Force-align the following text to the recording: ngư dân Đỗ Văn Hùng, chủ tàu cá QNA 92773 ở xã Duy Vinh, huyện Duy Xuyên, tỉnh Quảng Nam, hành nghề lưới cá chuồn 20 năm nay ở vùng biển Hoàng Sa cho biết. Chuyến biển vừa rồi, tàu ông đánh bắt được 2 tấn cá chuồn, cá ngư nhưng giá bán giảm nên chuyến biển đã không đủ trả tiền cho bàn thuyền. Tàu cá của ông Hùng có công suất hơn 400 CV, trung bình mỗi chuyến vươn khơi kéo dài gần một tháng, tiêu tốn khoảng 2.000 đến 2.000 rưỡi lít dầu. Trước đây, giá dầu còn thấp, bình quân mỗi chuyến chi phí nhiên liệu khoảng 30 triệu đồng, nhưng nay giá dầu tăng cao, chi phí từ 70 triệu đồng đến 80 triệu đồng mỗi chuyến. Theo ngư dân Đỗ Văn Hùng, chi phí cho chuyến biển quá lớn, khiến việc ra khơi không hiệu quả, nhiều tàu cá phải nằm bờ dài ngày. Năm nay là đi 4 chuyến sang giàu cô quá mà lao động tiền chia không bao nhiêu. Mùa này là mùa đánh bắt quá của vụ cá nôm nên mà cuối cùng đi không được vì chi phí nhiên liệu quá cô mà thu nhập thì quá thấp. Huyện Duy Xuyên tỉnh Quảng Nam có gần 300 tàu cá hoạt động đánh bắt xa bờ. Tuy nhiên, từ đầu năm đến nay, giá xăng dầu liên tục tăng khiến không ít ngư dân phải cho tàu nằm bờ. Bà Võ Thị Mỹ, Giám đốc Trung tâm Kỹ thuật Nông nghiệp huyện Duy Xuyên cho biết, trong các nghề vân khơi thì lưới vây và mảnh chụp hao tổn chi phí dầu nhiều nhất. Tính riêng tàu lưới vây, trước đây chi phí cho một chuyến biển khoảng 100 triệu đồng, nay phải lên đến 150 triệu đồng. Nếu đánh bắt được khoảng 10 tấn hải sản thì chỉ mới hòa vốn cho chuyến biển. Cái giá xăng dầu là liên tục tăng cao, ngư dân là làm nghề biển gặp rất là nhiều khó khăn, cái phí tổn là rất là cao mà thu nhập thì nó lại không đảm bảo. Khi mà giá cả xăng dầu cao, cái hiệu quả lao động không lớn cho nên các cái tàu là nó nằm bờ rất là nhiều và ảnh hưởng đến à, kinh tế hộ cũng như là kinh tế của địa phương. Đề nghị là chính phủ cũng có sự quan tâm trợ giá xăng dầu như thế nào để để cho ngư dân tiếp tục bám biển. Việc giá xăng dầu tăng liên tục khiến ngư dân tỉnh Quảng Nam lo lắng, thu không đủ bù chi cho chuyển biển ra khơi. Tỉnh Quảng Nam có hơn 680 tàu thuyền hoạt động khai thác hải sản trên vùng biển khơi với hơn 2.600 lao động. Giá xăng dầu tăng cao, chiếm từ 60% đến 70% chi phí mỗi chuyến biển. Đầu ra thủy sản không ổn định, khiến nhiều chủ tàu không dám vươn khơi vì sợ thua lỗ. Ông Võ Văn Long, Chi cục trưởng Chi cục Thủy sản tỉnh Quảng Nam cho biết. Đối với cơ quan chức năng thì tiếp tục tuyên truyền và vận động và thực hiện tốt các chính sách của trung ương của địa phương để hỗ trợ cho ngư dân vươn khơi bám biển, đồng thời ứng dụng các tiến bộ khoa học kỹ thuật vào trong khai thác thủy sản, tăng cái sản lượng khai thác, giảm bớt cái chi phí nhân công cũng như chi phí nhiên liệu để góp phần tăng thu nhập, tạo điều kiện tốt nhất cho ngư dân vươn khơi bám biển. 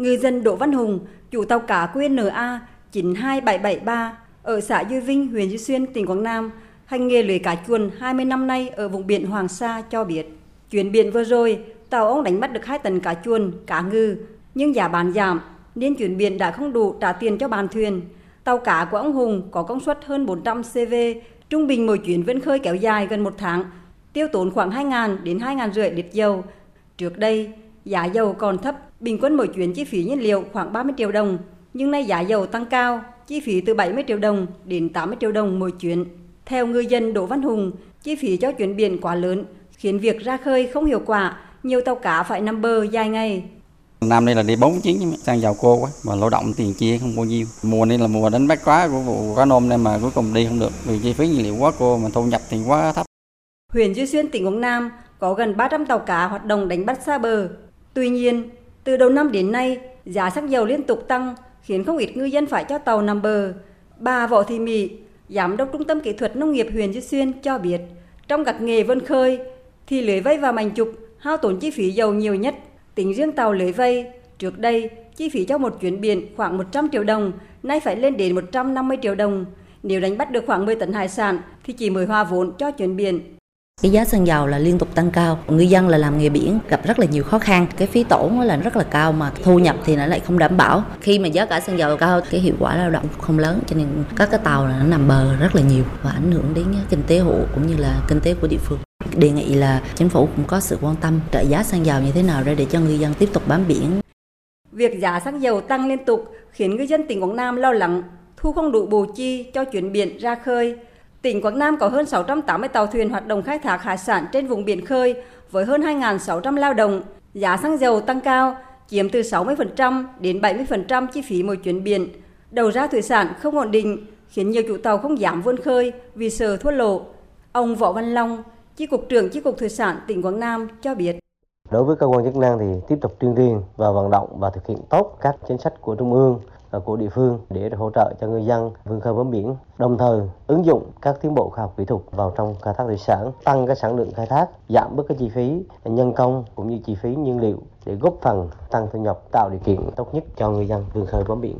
ngư 0.00 0.16
dân 0.16 0.42
Đỗ 0.44 0.56
Văn 0.56 0.72
Hùng, 0.72 0.98
chủ 1.30 1.44
tàu 1.44 1.58
cá 1.58 1.86
QNA 1.94 2.58
92773 2.92 4.12
ở 4.42 4.60
xã 4.60 4.84
Duy 4.90 5.00
Vinh, 5.00 5.28
huyện 5.28 5.48
Duy 5.48 5.58
Xuyên, 5.58 5.86
tỉnh 5.86 6.06
Quảng 6.06 6.22
Nam, 6.22 6.50
hành 6.84 7.08
nghề 7.08 7.22
lưới 7.22 7.38
cá 7.38 7.56
chuồn 7.66 7.90
20 7.98 8.24
năm 8.24 8.46
nay 8.46 8.68
ở 8.68 8.88
vùng 8.88 9.06
biển 9.06 9.26
Hoàng 9.26 9.48
Sa 9.48 9.82
cho 9.90 10.04
biết. 10.04 10.26
Chuyến 10.70 10.92
biển 10.92 11.10
vừa 11.10 11.24
rồi, 11.24 11.64
tàu 11.90 12.08
ông 12.08 12.22
đánh 12.22 12.40
bắt 12.40 12.52
được 12.52 12.64
2 12.64 12.78
tấn 12.78 13.00
cá 13.00 13.14
chuồn, 13.14 13.52
cá 13.66 13.80
ngư 13.80 14.16
nhưng 14.54 14.74
giá 14.74 14.88
bán 14.88 15.12
giảm 15.12 15.40
nên 15.74 15.94
chuyến 15.94 16.16
biển 16.16 16.38
đã 16.38 16.50
không 16.50 16.72
đủ 16.72 16.94
trả 17.00 17.12
tiền 17.12 17.38
cho 17.38 17.48
bàn 17.48 17.68
thuyền. 17.68 18.00
Tàu 18.44 18.58
cá 18.58 18.88
của 18.90 18.96
ông 18.96 19.12
Hùng 19.12 19.48
có 19.50 19.62
công 19.62 19.80
suất 19.80 19.98
hơn 20.04 20.26
400 20.26 20.62
CV, 20.62 20.94
trung 21.50 21.66
bình 21.66 21.86
mỗi 21.86 21.98
chuyến 21.98 22.22
vươn 22.22 22.40
khơi 22.40 22.58
kéo 22.58 22.74
dài 22.74 23.06
gần 23.06 23.24
một 23.24 23.34
tháng, 23.38 23.64
tiêu 24.12 24.26
tốn 24.32 24.50
khoảng 24.50 24.70
2.000 24.70 25.22
đến 25.22 25.38
2.000 25.38 25.72
rưỡi 25.72 25.90
lít 25.90 26.12
dầu. 26.12 26.44
Trước 26.96 27.18
đây, 27.18 27.50
giá 27.84 28.04
dầu 28.04 28.32
còn 28.32 28.58
thấp, 28.58 28.76
bình 29.00 29.18
quân 29.22 29.36
mỗi 29.36 29.48
chuyến 29.48 29.74
chi 29.74 29.84
phí 29.84 30.04
nhiên 30.04 30.20
liệu 30.20 30.44
khoảng 30.52 30.72
30 30.72 30.94
triệu 30.98 31.12
đồng, 31.12 31.38
nhưng 31.74 31.90
nay 31.90 32.04
giá 32.04 32.20
dầu 32.20 32.46
tăng 32.46 32.66
cao, 32.66 33.00
chi 33.26 33.40
phí 33.40 33.60
từ 33.60 33.74
70 33.74 34.04
triệu 34.08 34.18
đồng 34.18 34.46
đến 34.64 34.88
80 34.88 35.16
triệu 35.20 35.32
đồng 35.32 35.58
mỗi 35.58 35.70
chuyến. 35.70 36.04
Theo 36.46 36.66
ngư 36.66 36.80
dân 36.80 37.12
Đỗ 37.12 37.26
Văn 37.26 37.42
Hùng, 37.42 37.72
chi 38.02 38.16
phí 38.16 38.36
cho 38.36 38.52
chuyến 38.52 38.76
biển 38.76 39.00
quá 39.00 39.14
lớn, 39.14 39.44
khiến 39.76 39.98
việc 39.98 40.20
ra 40.20 40.36
khơi 40.36 40.70
không 40.74 40.84
hiệu 40.84 41.00
quả, 41.06 41.36
nhiều 41.62 41.80
tàu 41.80 41.94
cá 41.94 42.22
phải 42.22 42.40
nằm 42.40 42.62
bờ 42.62 42.82
dài 42.82 43.08
ngày. 43.08 43.44
Năm 44.00 44.24
nay 44.24 44.34
là 44.34 44.42
đi 44.42 44.56
4 44.56 44.80
chuyến 44.80 45.12
sang 45.16 45.40
giàu 45.40 45.56
cô 45.60 45.76
quá 45.76 45.90
mà 46.06 46.14
lao 46.14 46.30
động 46.30 46.52
tiền 46.56 46.74
chia 46.74 46.98
không 46.98 47.16
bao 47.16 47.24
nhiêu. 47.24 47.46
Mùa 47.62 47.84
này 47.84 47.98
là 47.98 48.06
mùa 48.06 48.30
đánh 48.30 48.48
bắt 48.48 48.60
quá 48.64 48.88
của 48.88 49.00
vụ 49.00 49.34
cá 49.34 49.44
nôm 49.44 49.68
nên 49.68 49.84
mà 49.84 49.98
cuối 50.02 50.10
cùng 50.14 50.34
đi 50.34 50.46
không 50.46 50.58
được 50.58 50.72
vì 50.84 50.98
chi 51.02 51.12
phí 51.12 51.28
nhiên 51.28 51.42
liệu 51.42 51.56
quá 51.56 51.72
cô 51.78 51.98
mà 51.98 52.08
thu 52.12 52.24
nhập 52.24 52.40
thì 52.50 52.58
quá 52.66 52.92
thấp. 52.92 53.06
Huyện 53.72 53.92
Duy 53.92 54.06
Xuyên 54.06 54.30
tỉnh 54.30 54.46
Quảng 54.46 54.60
Nam 54.60 54.90
có 55.18 55.34
gần 55.34 55.56
300 55.56 55.86
tàu 55.86 55.98
cá 55.98 56.26
hoạt 56.26 56.44
động 56.44 56.68
đánh 56.68 56.86
bắt 56.86 56.98
xa 57.06 57.18
bờ. 57.18 57.48
Tuy 57.94 58.08
nhiên, 58.08 58.48
từ 58.84 58.96
đầu 58.96 59.08
năm 59.08 59.32
đến 59.32 59.52
nay, 59.52 59.78
giá 60.04 60.30
xăng 60.30 60.50
dầu 60.50 60.64
liên 60.66 60.82
tục 60.82 61.08
tăng 61.08 61.34
khiến 61.62 61.84
không 61.84 61.98
ít 61.98 62.16
ngư 62.16 62.24
dân 62.24 62.46
phải 62.46 62.64
cho 62.64 62.78
tàu 62.78 63.02
nằm 63.02 63.22
bờ. 63.22 63.52
Bà 63.98 64.26
Võ 64.26 64.42
Thị 64.42 64.58
Mỹ, 64.58 64.90
Giám 65.28 65.56
đốc 65.56 65.72
Trung 65.72 65.84
tâm 65.84 66.00
Kỹ 66.00 66.12
thuật 66.12 66.36
Nông 66.36 66.52
nghiệp 66.52 66.66
huyện 66.72 66.92
Duy 66.92 67.00
Xuyên 67.00 67.32
cho 67.32 67.58
biết, 67.58 67.80
trong 68.28 68.44
các 68.44 68.60
nghề 68.60 68.82
vân 68.82 69.00
khơi 69.00 69.38
thì 69.86 70.00
lưới 70.00 70.20
vây 70.20 70.38
và 70.38 70.52
mảnh 70.52 70.70
chụp 70.70 70.92
hao 71.18 71.36
tổn 71.36 71.58
chi 71.58 71.70
phí 71.70 71.90
dầu 71.90 72.14
nhiều 72.14 72.34
nhất. 72.34 72.54
Tính 72.94 73.14
riêng 73.14 73.32
tàu 73.32 73.52
lưới 73.52 73.72
vây, 73.72 74.06
trước 74.38 74.58
đây 74.58 74.90
chi 75.16 75.28
phí 75.28 75.44
cho 75.44 75.58
một 75.58 75.80
chuyến 75.80 76.00
biển 76.00 76.26
khoảng 76.36 76.58
100 76.58 76.88
triệu 76.92 77.04
đồng, 77.04 77.32
nay 77.62 77.80
phải 77.80 77.96
lên 77.96 78.16
đến 78.16 78.34
150 78.34 78.98
triệu 79.02 79.14
đồng. 79.14 79.44
Nếu 79.82 80.00
đánh 80.00 80.18
bắt 80.18 80.30
được 80.30 80.44
khoảng 80.46 80.66
10 80.66 80.74
tấn 80.74 80.92
hải 80.92 81.08
sản 81.08 81.38
thì 81.64 81.72
chỉ 81.72 81.90
mới 81.90 82.06
hòa 82.06 82.24
vốn 82.24 82.52
cho 82.58 82.70
chuyến 82.70 82.96
biển. 82.96 83.20
Cái 83.82 83.92
giá 83.92 84.04
xăng 84.04 84.26
dầu 84.26 84.46
là 84.46 84.58
liên 84.58 84.78
tục 84.78 84.94
tăng 84.94 85.10
cao, 85.10 85.38
ngư 85.48 85.62
dân 85.62 85.88
là 85.88 85.98
làm 85.98 86.18
nghề 86.18 86.28
biển 86.28 86.58
gặp 86.68 86.80
rất 86.86 86.98
là 86.98 87.06
nhiều 87.06 87.24
khó 87.24 87.38
khăn, 87.38 87.66
cái 87.76 87.88
phí 87.88 88.04
tổn 88.04 88.32
là 88.34 88.56
rất 88.56 88.76
là 88.76 88.84
cao 88.84 89.12
mà 89.12 89.32
thu 89.42 89.58
nhập 89.58 89.76
thì 89.84 89.96
nó 89.96 90.06
lại 90.06 90.20
không 90.20 90.38
đảm 90.38 90.56
bảo. 90.56 90.84
Khi 91.00 91.18
mà 91.18 91.28
giá 91.28 91.46
cả 91.46 91.60
xăng 91.60 91.78
dầu 91.78 91.96
cao, 91.96 92.20
cái 92.30 92.40
hiệu 92.40 92.54
quả 92.58 92.76
lao 92.76 92.90
động 92.90 93.06
không 93.18 93.38
lớn 93.38 93.60
cho 93.66 93.76
nên 93.76 93.86
các 94.16 94.30
cái 94.30 94.40
tàu 94.44 94.66
là 94.66 94.78
nó 94.78 94.84
nằm 94.84 95.08
bờ 95.08 95.36
rất 95.36 95.54
là 95.54 95.62
nhiều 95.62 95.84
và 96.02 96.10
ảnh 96.10 96.32
hưởng 96.32 96.54
đến 96.54 96.64
à, 96.72 96.82
kinh 96.90 97.02
tế 97.06 97.18
hộ 97.18 97.38
cũng 97.54 97.66
như 97.66 97.76
là 97.76 98.00
kinh 98.08 98.20
tế 98.20 98.34
của 98.34 98.46
địa 98.46 98.58
phương. 98.58 98.78
Đề 99.16 99.30
nghị 99.30 99.54
là 99.54 99.82
chính 99.94 100.08
phủ 100.08 100.28
cũng 100.36 100.44
có 100.46 100.60
sự 100.60 100.78
quan 100.82 100.96
tâm 100.96 101.20
trợ 101.32 101.40
giá 101.40 101.62
xăng 101.62 101.86
dầu 101.86 102.00
như 102.00 102.12
thế 102.12 102.22
nào 102.22 102.42
để 102.44 102.54
để 102.54 102.66
cho 102.70 102.80
ngư 102.80 102.94
dân 102.94 103.14
tiếp 103.14 103.28
tục 103.32 103.42
bám 103.48 103.68
biển. 103.68 104.00
Việc 104.72 105.00
giá 105.00 105.20
xăng 105.20 105.42
dầu 105.42 105.60
tăng 105.60 105.88
liên 105.88 106.04
tục 106.04 106.34
khiến 106.50 106.76
ngư 106.76 106.82
dân 106.82 107.06
tỉnh 107.08 107.22
Quảng 107.22 107.36
Nam 107.36 107.56
lo 107.56 107.72
lắng, 107.72 108.02
thu 108.36 108.52
không 108.52 108.72
đủ 108.72 108.86
bù 108.86 109.04
chi 109.16 109.42
cho 109.54 109.64
chuyển 109.64 109.92
biển 109.92 110.18
ra 110.18 110.34
khơi. 110.34 110.76
Tỉnh 111.22 111.40
Quảng 111.42 111.58
Nam 111.58 111.76
có 111.80 111.88
hơn 111.88 112.06
680 112.06 112.68
tàu 112.68 112.86
thuyền 112.86 113.10
hoạt 113.10 113.26
động 113.26 113.42
khai 113.42 113.58
thác 113.58 113.82
hải 113.82 113.98
sản 113.98 114.26
trên 114.32 114.46
vùng 114.46 114.64
biển 114.64 114.84
khơi 114.84 115.14
với 115.50 115.64
hơn 115.64 115.80
2.600 115.80 116.56
lao 116.56 116.74
động. 116.74 117.02
Giá 117.34 117.56
xăng 117.56 117.78
dầu 117.78 118.00
tăng 118.00 118.20
cao, 118.20 118.56
chiếm 118.88 119.08
từ 119.08 119.20
60% 119.20 120.04
đến 120.20 120.40
70% 120.40 121.06
chi 121.12 121.22
phí 121.22 121.42
mỗi 121.42 121.56
chuyến 121.56 121.84
biển. 121.84 122.08
Đầu 122.50 122.70
ra 122.70 122.86
thủy 122.86 123.02
sản 123.02 123.32
không 123.40 123.58
ổn 123.58 123.70
định, 123.70 124.06
khiến 124.28 124.50
nhiều 124.50 124.62
chủ 124.68 124.76
tàu 124.76 124.98
không 124.98 125.18
dám 125.18 125.42
vươn 125.42 125.56
khơi 125.56 125.92
vì 126.14 126.30
sợ 126.30 126.56
thua 126.56 126.70
lỗ. 126.70 127.00
Ông 127.52 127.76
Võ 127.76 127.92
Văn 127.92 128.14
Long, 128.14 128.42
Chi 128.76 128.86
cục 128.86 129.08
trưởng 129.08 129.28
Chi 129.28 129.40
cục 129.40 129.58
Thủy 129.58 129.68
sản 129.68 129.96
tỉnh 130.06 130.22
Quảng 130.22 130.40
Nam 130.40 130.68
cho 130.82 130.94
biết. 130.94 131.18
Đối 131.70 131.84
với 131.84 131.96
cơ 131.96 132.06
quan 132.06 132.24
chức 132.24 132.36
năng 132.36 132.58
thì 132.58 132.66
tiếp 132.88 132.96
tục 133.00 133.16
tuyên 133.18 133.34
truyền 133.36 133.60
và 133.76 133.90
vận 133.90 134.10
động 134.10 134.28
và 134.38 134.50
thực 134.50 134.66
hiện 134.66 134.78
tốt 134.90 135.18
các 135.20 135.36
chính 135.48 135.58
sách 135.58 135.72
của 135.80 135.94
trung 135.94 136.12
ương 136.12 136.40
của 136.78 136.96
địa 136.96 137.08
phương 137.08 137.38
để 137.50 137.70
hỗ 137.78 137.90
trợ 137.90 138.12
cho 138.20 138.26
ngư 138.26 138.38
dân 138.38 138.70
vươn 138.84 139.00
khơi 139.00 139.14
bám 139.14 139.30
biển, 139.30 139.56
đồng 139.78 139.98
thời 139.98 140.20
ứng 140.46 140.64
dụng 140.64 140.90
các 141.02 141.16
tiến 141.20 141.34
bộ 141.34 141.50
khoa 141.50 141.64
học 141.64 141.74
kỹ 141.76 141.84
thuật 141.84 142.02
vào 142.10 142.32
trong 142.36 142.54
khai 142.62 142.74
thác 142.76 142.84
thủy 142.84 142.96
sản, 142.96 143.32
tăng 143.44 143.66
cái 143.66 143.76
sản 143.76 143.96
lượng 143.96 144.12
khai 144.12 144.26
thác, 144.26 144.48
giảm 144.68 144.96
bớt 144.96 145.02
cái 145.08 145.18
chi 145.18 145.28
phí 145.28 145.62
nhân 145.84 146.12
công 146.12 146.44
cũng 146.54 146.68
như 146.68 146.78
chi 146.84 146.94
phí 146.94 147.16
nhiên 147.16 147.40
liệu 147.40 147.56
để 147.86 147.94
góp 147.94 148.14
phần 148.22 148.48
tăng 148.70 148.86
thu 148.92 148.98
nhập, 148.98 149.20
tạo 149.32 149.50
điều 149.50 149.60
kiện 149.64 149.90
tốt 149.96 150.14
nhất 150.14 150.24
cho 150.36 150.50
ngư 150.50 150.60
dân 150.60 150.84
vươn 150.92 151.06
khơi 151.06 151.24
bám 151.28 151.40
biển. 151.40 151.58